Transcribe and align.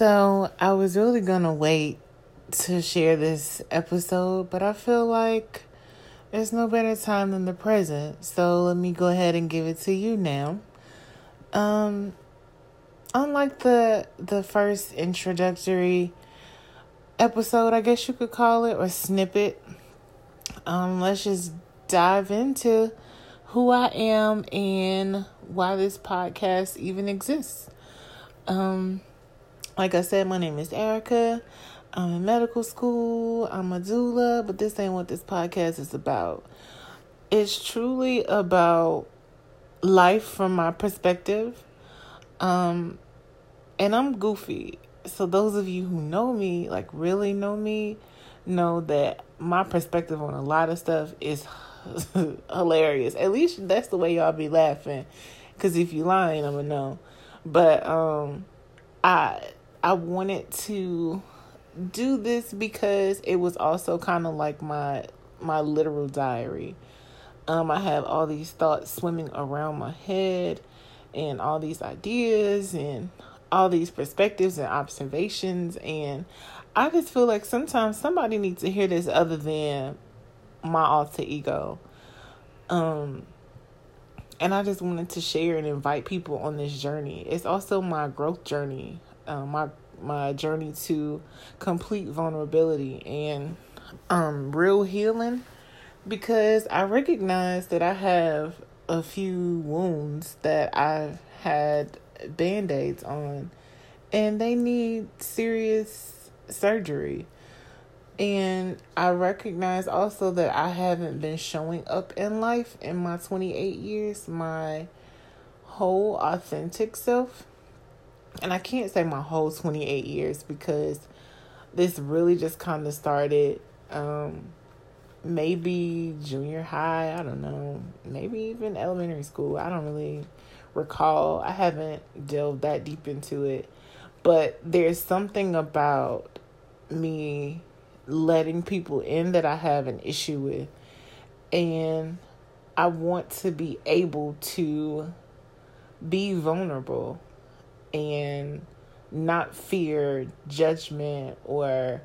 So, 0.00 0.50
I 0.58 0.72
was 0.72 0.96
really 0.96 1.20
going 1.20 1.42
to 1.42 1.52
wait 1.52 1.98
to 2.52 2.80
share 2.80 3.16
this 3.16 3.60
episode, 3.70 4.48
but 4.48 4.62
I 4.62 4.72
feel 4.72 5.04
like 5.04 5.64
there's 6.30 6.54
no 6.54 6.68
better 6.68 6.96
time 6.96 7.32
than 7.32 7.44
the 7.44 7.52
present. 7.52 8.24
So, 8.24 8.62
let 8.62 8.78
me 8.78 8.92
go 8.92 9.08
ahead 9.08 9.34
and 9.34 9.50
give 9.50 9.66
it 9.66 9.76
to 9.80 9.92
you 9.92 10.16
now. 10.16 10.60
Um 11.52 12.14
unlike 13.12 13.58
the 13.58 14.06
the 14.18 14.42
first 14.42 14.94
introductory 14.94 16.14
episode, 17.18 17.74
I 17.74 17.82
guess 17.82 18.08
you 18.08 18.14
could 18.14 18.30
call 18.30 18.64
it 18.64 18.78
or 18.78 18.88
snippet, 18.88 19.62
um 20.64 21.02
let's 21.02 21.24
just 21.24 21.52
dive 21.88 22.30
into 22.30 22.90
who 23.48 23.68
I 23.68 23.88
am 23.88 24.46
and 24.50 25.26
why 25.46 25.76
this 25.76 25.98
podcast 25.98 26.78
even 26.78 27.06
exists. 27.06 27.68
Um, 28.48 29.02
like 29.80 29.94
I 29.94 30.02
said, 30.02 30.28
my 30.28 30.36
name 30.36 30.58
is 30.58 30.68
Aeryka. 30.72 31.40
I'm 31.94 32.16
in 32.16 32.24
medical 32.26 32.62
school. 32.62 33.48
I'm 33.50 33.72
a 33.72 33.80
doula, 33.80 34.46
but 34.46 34.58
this 34.58 34.78
ain't 34.78 34.92
what 34.92 35.08
this 35.08 35.22
podcast 35.22 35.78
is 35.78 35.94
about. 35.94 36.44
It's 37.30 37.64
truly 37.64 38.22
about 38.24 39.06
life 39.80 40.24
from 40.24 40.54
my 40.54 40.70
perspective. 40.70 41.64
Um, 42.40 42.98
and 43.78 43.96
I'm 43.96 44.18
goofy. 44.18 44.78
So 45.06 45.24
those 45.24 45.54
of 45.54 45.66
you 45.66 45.86
who 45.86 45.98
know 45.98 46.30
me, 46.34 46.68
like 46.68 46.88
really 46.92 47.32
know 47.32 47.56
me, 47.56 47.96
know 48.44 48.82
that 48.82 49.24
my 49.38 49.64
perspective 49.64 50.20
on 50.20 50.34
a 50.34 50.42
lot 50.42 50.68
of 50.68 50.78
stuff 50.78 51.14
is 51.22 51.46
hilarious. 52.52 53.14
At 53.14 53.32
least 53.32 53.66
that's 53.66 53.88
the 53.88 53.96
way 53.96 54.16
y'all 54.16 54.32
be 54.32 54.50
laughing. 54.50 55.06
Cause 55.58 55.74
if 55.74 55.94
you're 55.94 56.04
lying, 56.04 56.44
I'ma 56.44 56.60
know. 56.60 56.98
But 57.46 57.86
um 57.86 58.44
I 59.02 59.40
I 59.82 59.94
wanted 59.94 60.50
to 60.50 61.22
do 61.92 62.16
this 62.16 62.52
because 62.52 63.20
it 63.20 63.36
was 63.36 63.56
also 63.56 63.98
kind 63.98 64.26
of 64.26 64.34
like 64.34 64.60
my 64.60 65.06
my 65.40 65.60
literal 65.60 66.08
diary. 66.08 66.76
Um 67.48 67.70
I 67.70 67.80
have 67.80 68.04
all 68.04 68.26
these 68.26 68.50
thoughts 68.50 68.90
swimming 68.92 69.30
around 69.34 69.78
my 69.78 69.92
head 69.92 70.60
and 71.14 71.40
all 71.40 71.58
these 71.58 71.80
ideas 71.82 72.74
and 72.74 73.10
all 73.50 73.68
these 73.68 73.90
perspectives 73.90 74.58
and 74.58 74.68
observations 74.68 75.76
and 75.78 76.24
I 76.76 76.90
just 76.90 77.12
feel 77.12 77.26
like 77.26 77.44
sometimes 77.44 77.98
somebody 77.98 78.38
needs 78.38 78.62
to 78.62 78.70
hear 78.70 78.86
this 78.86 79.08
other 79.08 79.36
than 79.36 79.96
my 80.62 80.82
alter 80.84 81.22
ego. 81.26 81.78
Um 82.68 83.26
and 84.40 84.54
I 84.54 84.62
just 84.62 84.80
wanted 84.80 85.10
to 85.10 85.20
share 85.20 85.58
and 85.58 85.66
invite 85.66 86.06
people 86.06 86.38
on 86.38 86.56
this 86.56 86.80
journey. 86.80 87.26
It's 87.28 87.44
also 87.44 87.82
my 87.82 88.08
growth 88.08 88.42
journey, 88.42 88.98
uh, 89.26 89.44
my 89.44 89.68
my 90.02 90.32
journey 90.32 90.72
to 90.84 91.22
complete 91.58 92.08
vulnerability 92.08 93.04
and 93.06 93.56
um 94.08 94.52
real 94.52 94.82
healing 94.82 95.44
because 96.06 96.66
I 96.68 96.84
recognize 96.84 97.68
that 97.68 97.82
I 97.82 97.92
have 97.92 98.54
a 98.88 99.02
few 99.02 99.62
wounds 99.64 100.36
that 100.42 100.76
I've 100.76 101.18
had 101.42 101.98
band-aids 102.36 103.02
on 103.04 103.50
and 104.12 104.40
they 104.40 104.54
need 104.54 105.08
serious 105.22 106.30
surgery. 106.48 107.26
And 108.18 108.76
I 108.96 109.10
recognize 109.10 109.88
also 109.88 110.30
that 110.32 110.54
I 110.54 110.70
haven't 110.70 111.20
been 111.20 111.38
showing 111.38 111.84
up 111.86 112.12
in 112.16 112.40
life 112.40 112.76
in 112.80 112.96
my 112.96 113.16
28 113.16 113.76
years, 113.76 114.28
my 114.28 114.88
whole 115.64 116.16
authentic 116.16 116.96
self. 116.96 117.46
And 118.42 118.52
I 118.52 118.58
can't 118.58 118.90
say 118.90 119.04
my 119.04 119.20
whole 119.20 119.50
28 119.50 120.04
years 120.04 120.42
because 120.42 121.00
this 121.74 121.98
really 121.98 122.36
just 122.36 122.58
kind 122.58 122.86
of 122.86 122.94
started 122.94 123.60
um 123.90 124.52
maybe 125.24 126.16
junior 126.22 126.62
high, 126.62 127.14
I 127.18 127.22
don't 127.22 127.42
know, 127.42 127.82
maybe 128.04 128.40
even 128.40 128.76
elementary 128.76 129.22
school. 129.22 129.56
I 129.56 129.68
don't 129.68 129.84
really 129.84 130.24
recall. 130.74 131.40
I 131.40 131.52
haven't 131.52 132.02
delved 132.26 132.62
that 132.62 132.84
deep 132.84 133.06
into 133.06 133.44
it. 133.44 133.68
But 134.22 134.60
there's 134.64 135.00
something 135.00 135.54
about 135.54 136.38
me 136.90 137.62
letting 138.06 138.62
people 138.62 139.00
in 139.00 139.32
that 139.32 139.44
I 139.44 139.56
have 139.56 139.86
an 139.86 140.00
issue 140.00 140.38
with. 140.38 140.68
And 141.52 142.18
I 142.76 142.86
want 142.86 143.30
to 143.30 143.50
be 143.50 143.78
able 143.84 144.36
to 144.40 145.12
be 146.06 146.34
vulnerable 146.34 147.20
and 147.92 148.64
not 149.10 149.54
fear 149.54 150.26
judgment 150.46 151.38
or 151.44 152.00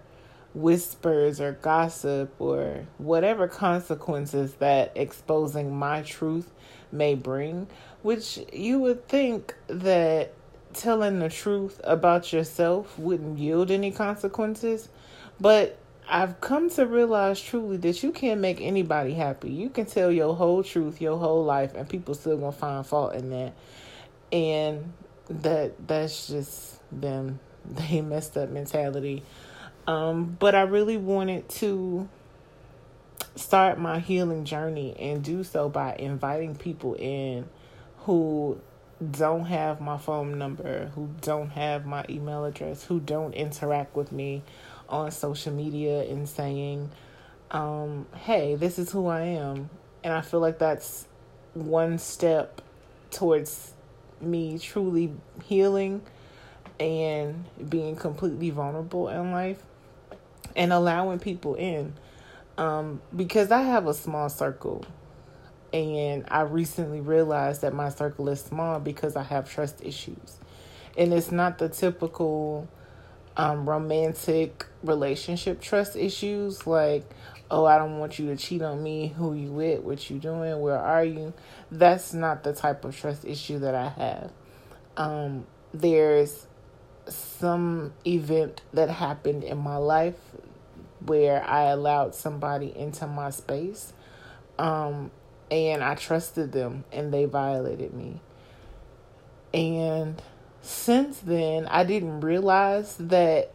whispers 0.53 1.41
or 1.41 1.51
gossip 1.51 2.33
or 2.39 2.85
whatever 2.97 3.47
consequences 3.47 4.53
that 4.55 4.91
exposing 4.95 5.75
my 5.75 6.01
truth 6.01 6.51
may 6.91 7.13
bring, 7.13 7.67
which 8.01 8.39
you 8.53 8.79
would 8.79 9.07
think 9.07 9.53
that 9.67 10.33
telling 10.73 11.19
the 11.19 11.29
truth 11.29 11.79
about 11.83 12.31
yourself 12.33 12.97
wouldn't 12.97 13.37
yield 13.37 13.69
any 13.69 13.91
consequences. 13.91 14.89
But 15.39 15.77
I've 16.07 16.39
come 16.39 16.69
to 16.71 16.85
realize 16.85 17.41
truly 17.41 17.77
that 17.77 18.03
you 18.03 18.11
can't 18.11 18.39
make 18.39 18.61
anybody 18.61 19.13
happy. 19.13 19.49
You 19.49 19.69
can 19.69 19.85
tell 19.85 20.11
your 20.11 20.35
whole 20.35 20.63
truth, 20.63 21.01
your 21.01 21.17
whole 21.17 21.43
life, 21.43 21.73
and 21.73 21.89
people 21.89 22.13
still 22.13 22.37
gonna 22.37 22.51
find 22.51 22.85
fault 22.85 23.15
in 23.15 23.29
that. 23.31 23.53
And 24.31 24.93
that 25.29 25.87
that's 25.87 26.27
just 26.27 26.79
them. 26.91 27.39
They 27.67 27.99
messed 27.99 28.37
up 28.37 28.49
mentality. 28.49 29.23
Um, 29.87 30.37
but 30.39 30.53
I 30.53 30.61
really 30.61 30.97
wanted 30.97 31.49
to 31.49 32.07
start 33.35 33.79
my 33.79 33.99
healing 33.99 34.45
journey 34.45 34.95
and 34.99 35.23
do 35.23 35.43
so 35.43 35.67
by 35.67 35.95
inviting 35.95 36.55
people 36.55 36.93
in 36.93 37.49
who 37.99 38.59
don't 39.11 39.45
have 39.45 39.81
my 39.81 39.97
phone 39.97 40.37
number, 40.37 40.91
who 40.95 41.09
don't 41.21 41.49
have 41.49 41.85
my 41.85 42.05
email 42.09 42.45
address, 42.45 42.83
who 42.83 42.99
don't 42.99 43.33
interact 43.33 43.95
with 43.95 44.11
me 44.11 44.41
on 44.87 45.11
social 45.11 45.51
media 45.51 46.03
and 46.03 46.29
saying, 46.29 46.89
um, 47.51 48.05
hey, 48.15 48.55
this 48.55 48.79
is 48.79 48.91
who 48.91 49.07
I 49.07 49.21
am. 49.21 49.69
And 50.03 50.13
I 50.13 50.21
feel 50.21 50.39
like 50.39 50.59
that's 50.59 51.07
one 51.53 51.97
step 51.97 52.61
towards 53.11 53.73
me 54.21 54.57
truly 54.59 55.13
healing 55.43 56.01
and 56.79 57.45
being 57.69 57.95
completely 57.95 58.49
vulnerable 58.49 59.09
in 59.09 59.31
life 59.31 59.61
and 60.55 60.73
allowing 60.73 61.19
people 61.19 61.55
in. 61.55 61.93
Um, 62.57 63.01
because 63.15 63.51
I 63.51 63.63
have 63.63 63.87
a 63.87 63.93
small 63.93 64.29
circle 64.29 64.85
and 65.73 66.25
I 66.29 66.41
recently 66.41 67.01
realized 67.01 67.61
that 67.61 67.73
my 67.73 67.89
circle 67.89 68.29
is 68.29 68.39
small 68.39 68.79
because 68.79 69.15
I 69.15 69.23
have 69.23 69.49
trust 69.49 69.83
issues. 69.83 70.37
And 70.97 71.13
it's 71.13 71.31
not 71.31 71.57
the 71.57 71.67
typical 71.67 72.69
um, 73.35 73.67
romantic 73.67 74.65
relationship 74.85 75.61
trust 75.61 75.95
issues 75.95 76.65
like, 76.65 77.09
oh, 77.51 77.65
I 77.65 77.77
don't 77.77 77.99
want 77.99 78.19
you 78.19 78.27
to 78.27 78.35
cheat 78.35 78.61
on 78.61 78.81
me. 78.81 79.13
Who 79.17 79.33
you 79.33 79.51
with? 79.51 79.81
What 79.81 80.09
you 80.09 80.19
doing? 80.19 80.59
Where 80.59 80.79
are 80.79 81.03
you? 81.03 81.33
That's 81.71 82.13
not 82.13 82.43
the 82.43 82.53
type 82.53 82.85
of 82.85 82.95
trust 82.95 83.25
issue 83.25 83.59
that 83.59 83.75
I 83.75 83.89
have. 83.89 84.31
Um, 84.97 85.45
there's 85.73 86.47
some 87.07 87.93
event 88.05 88.61
that 88.73 88.89
happened 88.89 89.43
in 89.43 89.57
my 89.57 89.77
life 89.77 90.15
where 91.05 91.43
I 91.47 91.65
allowed 91.65 92.15
somebody 92.15 92.75
into 92.75 93.05
my 93.05 93.29
space. 93.29 93.93
Um, 94.57 95.11
and 95.51 95.83
I 95.83 95.95
trusted 95.95 96.51
them 96.51 96.85
and 96.91 97.13
they 97.13 97.25
violated 97.25 97.93
me. 97.93 98.21
And 99.53 100.21
since 100.61 101.19
then, 101.19 101.67
I 101.67 101.83
didn't 101.83 102.21
realize 102.21 102.95
that 102.99 103.51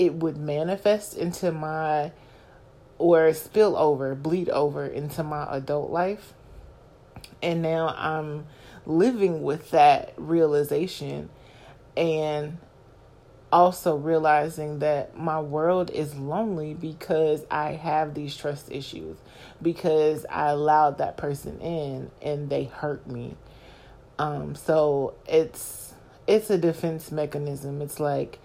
it 0.00 0.14
would 0.14 0.38
manifest 0.38 1.14
into 1.14 1.52
my 1.52 2.10
or 2.96 3.34
spill 3.34 3.76
over, 3.76 4.14
bleed 4.14 4.48
over 4.48 4.86
into 4.86 5.22
my 5.22 5.46
adult 5.54 5.90
life. 5.90 6.32
And 7.42 7.60
now 7.60 7.88
I'm 7.88 8.46
living 8.86 9.42
with 9.42 9.70
that 9.72 10.14
realization 10.16 11.28
and 11.98 12.56
also 13.52 13.94
realizing 13.94 14.78
that 14.78 15.18
my 15.18 15.38
world 15.38 15.90
is 15.90 16.14
lonely 16.14 16.72
because 16.72 17.44
I 17.50 17.72
have 17.72 18.14
these 18.14 18.34
trust 18.34 18.72
issues, 18.72 19.18
because 19.60 20.24
I 20.30 20.48
allowed 20.48 20.96
that 20.98 21.18
person 21.18 21.60
in 21.60 22.10
and 22.22 22.48
they 22.48 22.64
hurt 22.64 23.06
me. 23.06 23.36
Um, 24.18 24.54
so 24.54 25.12
it's 25.26 25.92
it's 26.26 26.48
a 26.48 26.56
defense 26.56 27.12
mechanism. 27.12 27.82
It's 27.82 28.00
like 28.00 28.38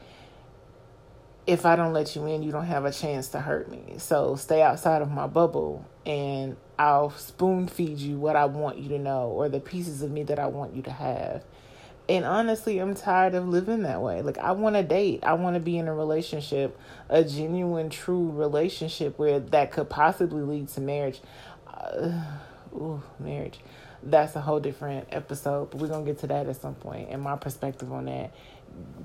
if 1.47 1.65
I 1.65 1.75
don't 1.75 1.93
let 1.93 2.15
you 2.15 2.25
in, 2.25 2.43
you 2.43 2.51
don't 2.51 2.65
have 2.65 2.85
a 2.85 2.91
chance 2.91 3.29
to 3.29 3.39
hurt 3.39 3.69
me. 3.69 3.95
So 3.97 4.35
stay 4.35 4.61
outside 4.61 5.01
of 5.01 5.11
my 5.11 5.27
bubble 5.27 5.85
and 6.05 6.55
I'll 6.77 7.11
spoon 7.11 7.67
feed 7.67 7.99
you 7.99 8.17
what 8.17 8.35
I 8.35 8.45
want 8.45 8.77
you 8.77 8.89
to 8.89 8.99
know 8.99 9.29
or 9.29 9.47
the 9.49 9.59
pieces 9.59 10.01
of 10.01 10.11
me 10.11 10.23
that 10.23 10.39
I 10.39 10.47
want 10.47 10.75
you 10.75 10.81
to 10.83 10.91
have. 10.91 11.43
And 12.07 12.23
honestly, 12.23 12.77
I'm 12.77 12.93
tired 12.93 13.33
of 13.33 13.47
living 13.47 13.81
that 13.83 14.01
way. 14.01 14.21
Like, 14.21 14.37
I 14.37 14.51
want 14.51 14.75
to 14.75 14.83
date. 14.83 15.23
I 15.23 15.33
want 15.33 15.55
to 15.55 15.59
be 15.59 15.77
in 15.77 15.87
a 15.87 15.93
relationship, 15.93 16.79
a 17.09 17.23
genuine, 17.23 17.89
true 17.89 18.29
relationship 18.31 19.17
where 19.17 19.39
that 19.39 19.71
could 19.71 19.89
possibly 19.89 20.43
lead 20.43 20.67
to 20.69 20.81
marriage. 20.81 21.19
Uh, 21.67 22.23
ooh, 22.75 23.01
marriage. 23.19 23.59
That's 24.03 24.35
a 24.35 24.41
whole 24.41 24.59
different 24.59 25.07
episode, 25.11 25.71
but 25.71 25.81
we're 25.81 25.87
going 25.87 26.05
to 26.05 26.11
get 26.11 26.19
to 26.19 26.27
that 26.27 26.47
at 26.47 26.61
some 26.61 26.75
point 26.75 27.09
and 27.09 27.23
my 27.23 27.37
perspective 27.37 27.91
on 27.91 28.05
that. 28.05 28.35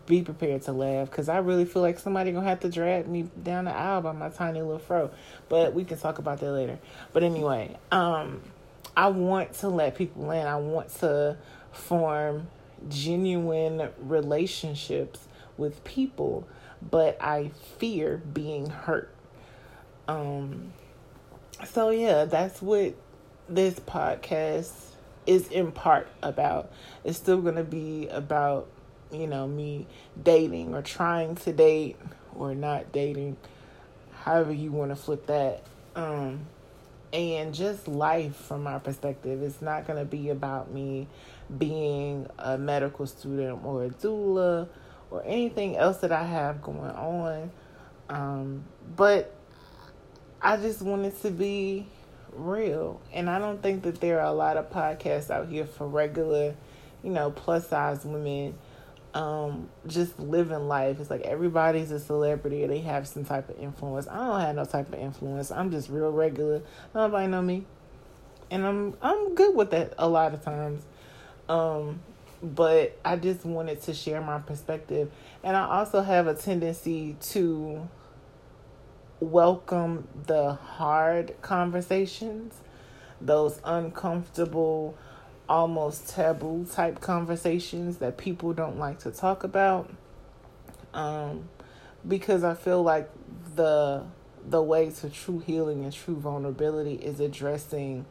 Be 0.06 0.22
prepared 0.22 0.62
to 0.62 0.72
laugh 0.72 1.11
because 1.11 1.28
I 1.28 1.38
really 1.38 1.64
feel 1.64 1.82
like 1.82 1.99
somebody 1.99 2.32
to 2.32 2.40
have 2.40 2.61
to 2.61 2.69
drag 2.69 3.06
me 3.06 3.28
down 3.43 3.67
the 3.67 3.75
aisle 3.75 4.02
by 4.02 4.12
my 4.12 4.28
tiny 4.28 4.61
little 4.61 4.78
fro. 4.78 5.11
But 5.49 5.75
we 5.75 5.84
can 5.84 5.99
talk 5.99 6.19
about 6.19 6.40
that 6.40 6.52
later. 6.52 6.78
But 7.12 7.22
anyway, 7.22 7.76
um, 7.93 8.40
I 8.96 9.08
want 9.08 9.55
to 9.55 9.69
let 9.69 9.96
people 9.96 10.31
in. 10.32 10.46
I 10.46 10.56
want 10.56 10.88
to 10.99 11.37
form 11.72 12.49
genuine 12.88 13.88
relationships 14.00 15.28
with 15.56 15.84
people, 15.84 16.49
but 16.82 17.16
I 17.20 17.50
fear 17.78 18.23
being 18.32 18.69
hurt. 18.70 19.14
Um 20.08 20.73
so 21.66 21.90
yeah, 21.90 22.25
that's 22.25 22.62
what 22.62 22.94
this 23.49 23.78
podcast 23.81 24.73
is 25.26 25.49
in 25.49 25.73
part 25.73 26.08
about. 26.23 26.73
It's 27.05 27.19
still 27.19 27.43
to 27.56 27.64
be 27.64 28.08
about, 28.08 28.69
you 29.12 29.27
know, 29.27 29.47
me 29.47 29.87
dating 30.23 30.75
or 30.75 30.83
trying 30.83 31.37
to 31.37 31.53
date 31.53 31.97
or 32.35 32.55
not 32.55 32.93
dating, 32.93 33.37
however 34.12 34.53
you 34.53 34.71
want 34.73 34.91
to 34.91 34.97
flip 34.97 35.27
that. 35.27 35.62
Um 35.97 36.47
and 37.12 37.55
just 37.55 37.89
life 37.89 38.37
from 38.37 38.62
my 38.62 38.79
perspective. 38.79 39.43
It's 39.43 39.61
not 39.61 39.87
going 39.87 39.99
to 39.99 40.05
be 40.05 40.31
about 40.31 40.71
me 40.71 41.09
being 41.59 42.29
a 42.39 42.57
medical 42.57 43.07
student 43.07 43.65
or 43.65 43.85
a 43.85 43.91
doula 43.91 44.69
or 45.11 45.23
anything 45.25 45.77
else 45.77 45.99
that 45.99 46.12
I 46.12 46.25
have 46.25 46.62
going 46.62 46.79
on. 46.79 47.51
Um, 48.09 48.65
but 48.97 49.35
I 50.41 50.57
just 50.57 50.83
wanted 50.83 51.21
to 51.23 51.31
be 51.31 51.87
real. 52.33 53.01
And 53.12 53.29
I 53.29 53.39
don't 53.39 53.61
think 53.62 53.83
that 53.83 54.01
there 54.01 54.21
are 54.21 54.27
a 54.27 54.33
lot 54.33 54.57
of 54.57 54.71
podcasts 54.71 55.31
out 55.31 55.49
here 55.49 55.65
for 55.65 55.87
regular, 55.87 56.55
you 57.03 57.11
know, 57.11 57.31
plus 57.31 57.69
size 57.69 58.05
women 58.05 58.57
um 59.15 59.69
just 59.87 60.19
living 60.19 60.69
life. 60.69 61.01
It's 61.01 61.11
like 61.11 61.23
everybody's 61.23 61.91
a 61.91 61.99
celebrity 61.99 62.67
they 62.67 62.81
have 62.81 63.09
some 63.09 63.25
type 63.25 63.49
of 63.49 63.59
influence. 63.59 64.07
I 64.09 64.17
don't 64.17 64.41
have 64.41 64.57
no 64.57 64.65
type 64.65 64.93
of 64.93 64.99
influence. 64.99 65.51
I'm 65.51 65.71
just 65.71 65.89
real 65.89 66.12
regular. 66.12 66.62
Nobody 66.95 67.27
know 67.27 67.43
me. 67.43 67.67
And 68.51 68.67
I'm 68.67 68.97
I'm 69.03 69.35
good 69.35 69.55
with 69.55 69.71
that 69.71 69.95
a 69.99 70.09
lot 70.09 70.35
of 70.35 70.43
times. 70.45 70.85
Um 71.49 72.01
but 72.43 72.99
I 73.05 73.17
just 73.17 73.45
wanted 73.45 73.83
to 73.83 73.95
share 73.95 74.21
my 74.21 74.39
perspective. 74.39 75.11
And 75.43 75.57
I 75.57 75.67
also 75.67 76.01
have 76.01 76.27
a 76.27 76.35
tendency 76.35 77.17
to 77.21 77.89
welcome 79.21 80.09
the 80.27 80.55
hard 80.55 81.35
conversations, 81.43 82.55
those 83.21 83.61
uncomfortable 83.65 84.97
almost 85.50 86.08
taboo 86.08 86.64
type 86.64 87.00
conversations 87.00 87.97
that 87.97 88.17
people 88.17 88.52
don't 88.52 88.79
like 88.79 89.00
to 89.00 89.11
talk 89.11 89.43
about. 89.43 89.91
Um, 90.94 91.49
because 92.06 92.44
I 92.44 92.55
feel 92.55 92.82
like 92.82 93.11
the 93.56 94.05
the 94.49 94.62
way 94.62 94.91
to 94.91 95.11
true 95.11 95.41
healing 95.41 95.85
and 95.85 95.93
true 95.93 96.17
vulnerability 96.17 96.94
is 96.94 97.20
addressing 97.20 98.06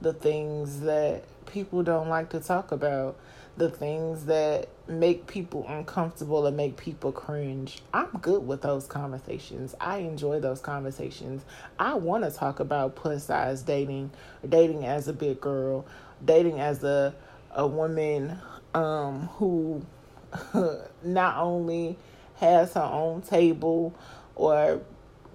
the 0.00 0.12
things 0.12 0.80
that 0.80 1.24
people 1.46 1.82
don't 1.82 2.08
like 2.08 2.30
to 2.30 2.40
talk 2.40 2.72
about, 2.72 3.18
the 3.56 3.70
things 3.70 4.26
that 4.26 4.68
make 4.88 5.26
people 5.26 5.64
uncomfortable 5.68 6.46
and 6.46 6.56
make 6.56 6.76
people 6.76 7.12
cringe. 7.12 7.82
I'm 7.92 8.10
good 8.20 8.46
with 8.46 8.62
those 8.62 8.86
conversations. 8.86 9.74
I 9.80 9.98
enjoy 9.98 10.40
those 10.40 10.60
conversations. 10.60 11.44
I 11.78 11.94
want 11.94 12.24
to 12.24 12.30
talk 12.30 12.58
about 12.60 12.96
plus 12.96 13.24
size 13.24 13.62
dating, 13.62 14.10
dating 14.48 14.84
as 14.84 15.06
a 15.08 15.12
big 15.12 15.40
girl, 15.40 15.86
dating 16.24 16.60
as 16.60 16.82
a 16.82 17.14
a 17.54 17.66
woman 17.66 18.38
um, 18.74 19.28
who 19.34 19.84
not 21.04 21.36
only 21.38 21.96
has 22.36 22.74
her 22.74 22.82
own 22.82 23.22
table 23.22 23.94
or 24.34 24.80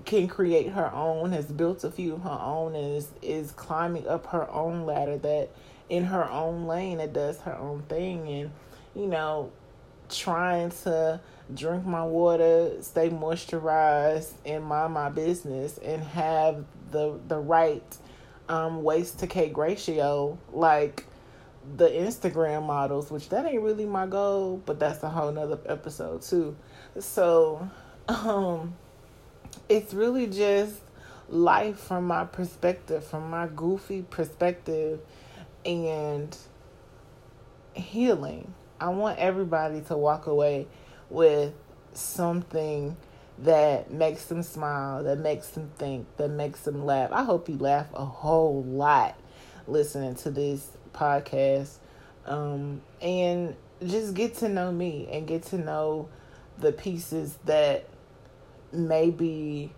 can 0.06 0.28
create 0.28 0.70
her 0.70 0.94
own, 0.94 1.32
has 1.32 1.46
built 1.46 1.84
a 1.84 1.92
few 1.92 2.14
of 2.16 2.24
her 2.24 2.40
own, 2.42 2.76
and 2.76 2.98
is 2.98 3.10
is 3.22 3.52
climbing 3.52 4.08
up 4.08 4.28
her 4.28 4.50
own 4.50 4.86
ladder 4.86 5.18
that 5.18 5.50
in 5.90 6.06
her 6.06 6.30
own 6.30 6.66
lane 6.66 7.00
that 7.00 7.14
does 7.14 7.40
her 7.42 7.56
own 7.56 7.84
thing, 7.84 8.28
and 8.28 8.52
you 8.96 9.08
know, 9.08 9.52
trying 10.10 10.70
to 10.70 11.20
drink 11.54 11.86
my 11.86 12.06
water, 12.06 12.72
stay 12.82 13.10
moisturized, 13.10 14.32
and 14.46 14.64
mind 14.64 14.94
my 14.94 15.10
business, 15.10 15.78
and 15.80 16.02
have 16.04 16.64
the 16.92 17.20
the 17.28 17.38
right 17.38 17.98
um, 18.48 18.84
waist 18.84 19.20
to 19.20 19.28
cake 19.28 19.58
ratio, 19.58 20.38
like 20.52 21.06
the 21.78 21.88
Instagram 21.88 22.66
models, 22.66 23.12
which 23.12 23.30
that 23.30 23.46
ain't 23.46 23.62
really 23.62 23.86
my 23.86 24.06
goal, 24.08 24.62
but 24.66 24.80
that's 24.80 25.04
a 25.04 25.10
whole 25.10 25.32
nother 25.32 25.60
episode 25.68 26.22
too. 26.22 26.56
So, 27.00 27.70
um, 28.08 28.76
it's 29.68 29.94
really 29.94 30.28
just 30.28 30.76
life 31.30 31.78
from 31.78 32.08
my 32.08 32.26
perspective, 32.26 33.04
from 33.04 33.30
my 33.30 33.48
goofy 33.48 34.02
perspective, 34.02 35.00
and 35.66 36.36
healing. 37.74 38.54
I 38.80 38.90
want 38.90 39.20
everybody 39.20 39.82
to 39.82 39.98
walk 39.98 40.28
away 40.28 40.68
with 41.10 41.54
something 41.94 42.96
that 43.40 43.92
makes 43.92 44.26
them 44.26 44.44
smile, 44.44 45.04
that 45.04 45.20
makes 45.20 45.50
them 45.50 45.72
think, 45.78 46.08
that 46.18 46.30
makes 46.30 46.62
them 46.62 46.86
laugh. 46.86 47.12
I 47.12 47.24
hope 47.24 47.50
you 47.50 47.58
laugh 47.58 47.88
a 47.94 48.06
whole 48.06 48.64
lot 48.64 49.18
listening 49.68 50.16
to 50.16 50.32
this 50.32 50.70
podcast. 50.94 51.78
Um, 52.26 52.82
and 53.02 53.56
just 53.86 54.14
get 54.14 54.36
to 54.36 54.50
know 54.50 54.72
me 54.72 55.08
and 55.12 55.28
get 55.28 55.44
to 55.44 55.58
know 55.58 56.10
the 56.58 56.72
pieces 56.72 57.38
that 57.46 57.86
maybe 58.72 59.74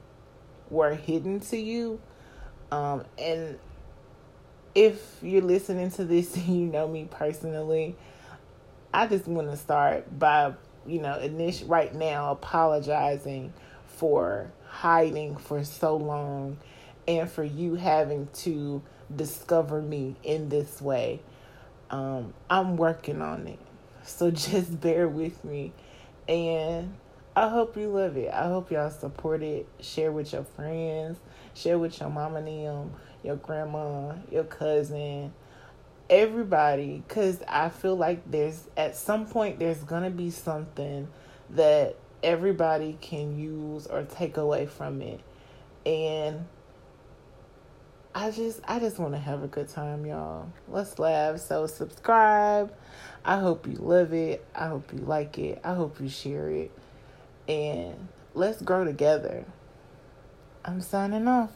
were 0.69 0.95
hidden 0.95 1.39
to 1.42 1.57
you. 1.57 2.01
Um, 2.72 3.06
and 3.18 3.60
if 4.73 5.18
you're 5.21 5.41
listening 5.41 5.91
to 5.91 6.06
this 6.06 6.35
and 6.35 6.47
you 6.47 6.65
know 6.65 6.88
me 6.88 7.07
personally, 7.09 7.95
I 8.94 9.07
just 9.07 9.27
want 9.27 9.50
to 9.50 9.57
start 9.57 10.18
by 10.18 10.53
you 10.85 11.00
know, 11.00 11.18
initial 11.18 11.68
right 11.68 11.94
now 11.94 12.31
apologizing 12.31 13.54
for 13.85 14.51
hiding 14.68 15.35
for 15.37 15.63
so 15.63 15.95
long 15.95 16.57
and 17.07 17.30
for 17.30 17.44
you 17.44 17.75
having 17.75 18.28
to 18.33 18.81
discover 19.16 19.81
me 19.81 20.16
in 20.23 20.49
this 20.49 20.81
way. 20.81 21.19
Um, 21.90 22.33
I'm 22.49 22.78
working 22.78 23.21
on 23.21 23.47
it. 23.47 23.59
So 24.04 24.31
just 24.31 24.80
bear 24.80 25.07
with 25.07 25.44
me. 25.44 25.73
And 26.28 26.95
I 27.35 27.47
hope 27.47 27.78
you 27.78 27.88
love 27.88 28.18
it. 28.18 28.30
I 28.33 28.47
hope 28.47 28.71
y'all 28.71 28.90
support 28.90 29.42
it. 29.42 29.68
Share 29.80 30.11
with 30.11 30.33
your 30.33 30.44
friends. 30.44 31.18
Share 31.54 31.80
with 31.80 32.00
your 32.00 32.09
mama 32.09 32.40
and 32.40 32.92
your 33.23 33.35
grandma, 33.38 34.16
your 34.30 34.44
cousin, 34.44 35.31
everybody 36.09 37.02
because 37.07 37.42
I 37.47 37.69
feel 37.69 37.95
like 37.95 38.30
there's 38.30 38.68
at 38.76 38.97
some 38.97 39.26
point 39.26 39.59
there's 39.59 39.81
gonna 39.83 40.09
be 40.09 40.30
something 40.30 41.07
that 41.52 41.95
everybody 42.21 42.97
can 43.00 43.40
use 43.40 43.88
or 43.88 44.04
take 44.04 44.35
away 44.38 44.66
from 44.66 45.02
it. 45.02 45.21
And 45.85 46.45
I 48.14 48.31
just 48.31 48.59
I 48.68 48.80
just 48.80 49.00
want 49.00 49.14
to 49.14 49.19
have 49.19 49.42
a 49.42 49.47
good 49.47 49.69
time, 49.69 50.06
y'all. 50.06 50.52
Let's 50.68 51.00
laugh. 51.00 51.40
So 51.40 51.66
subscribe. 51.66 52.73
I 53.23 53.40
hope 53.40 53.66
you 53.66 53.76
love 53.76 54.14
it. 54.14 54.45
I 54.54 54.68
hope 54.68 54.92
you 54.92 55.00
like 55.00 55.40
it. 55.40 55.61
I 55.64 55.73
hope 55.76 56.02
you 56.02 56.09
share 56.09 56.50
it. 56.50 56.71
And 57.48 58.07
let's 58.33 58.62
grow 58.62 58.83
together. 58.86 59.45
I'm 60.64 60.81
signing 60.81 61.28
off. 61.28 61.52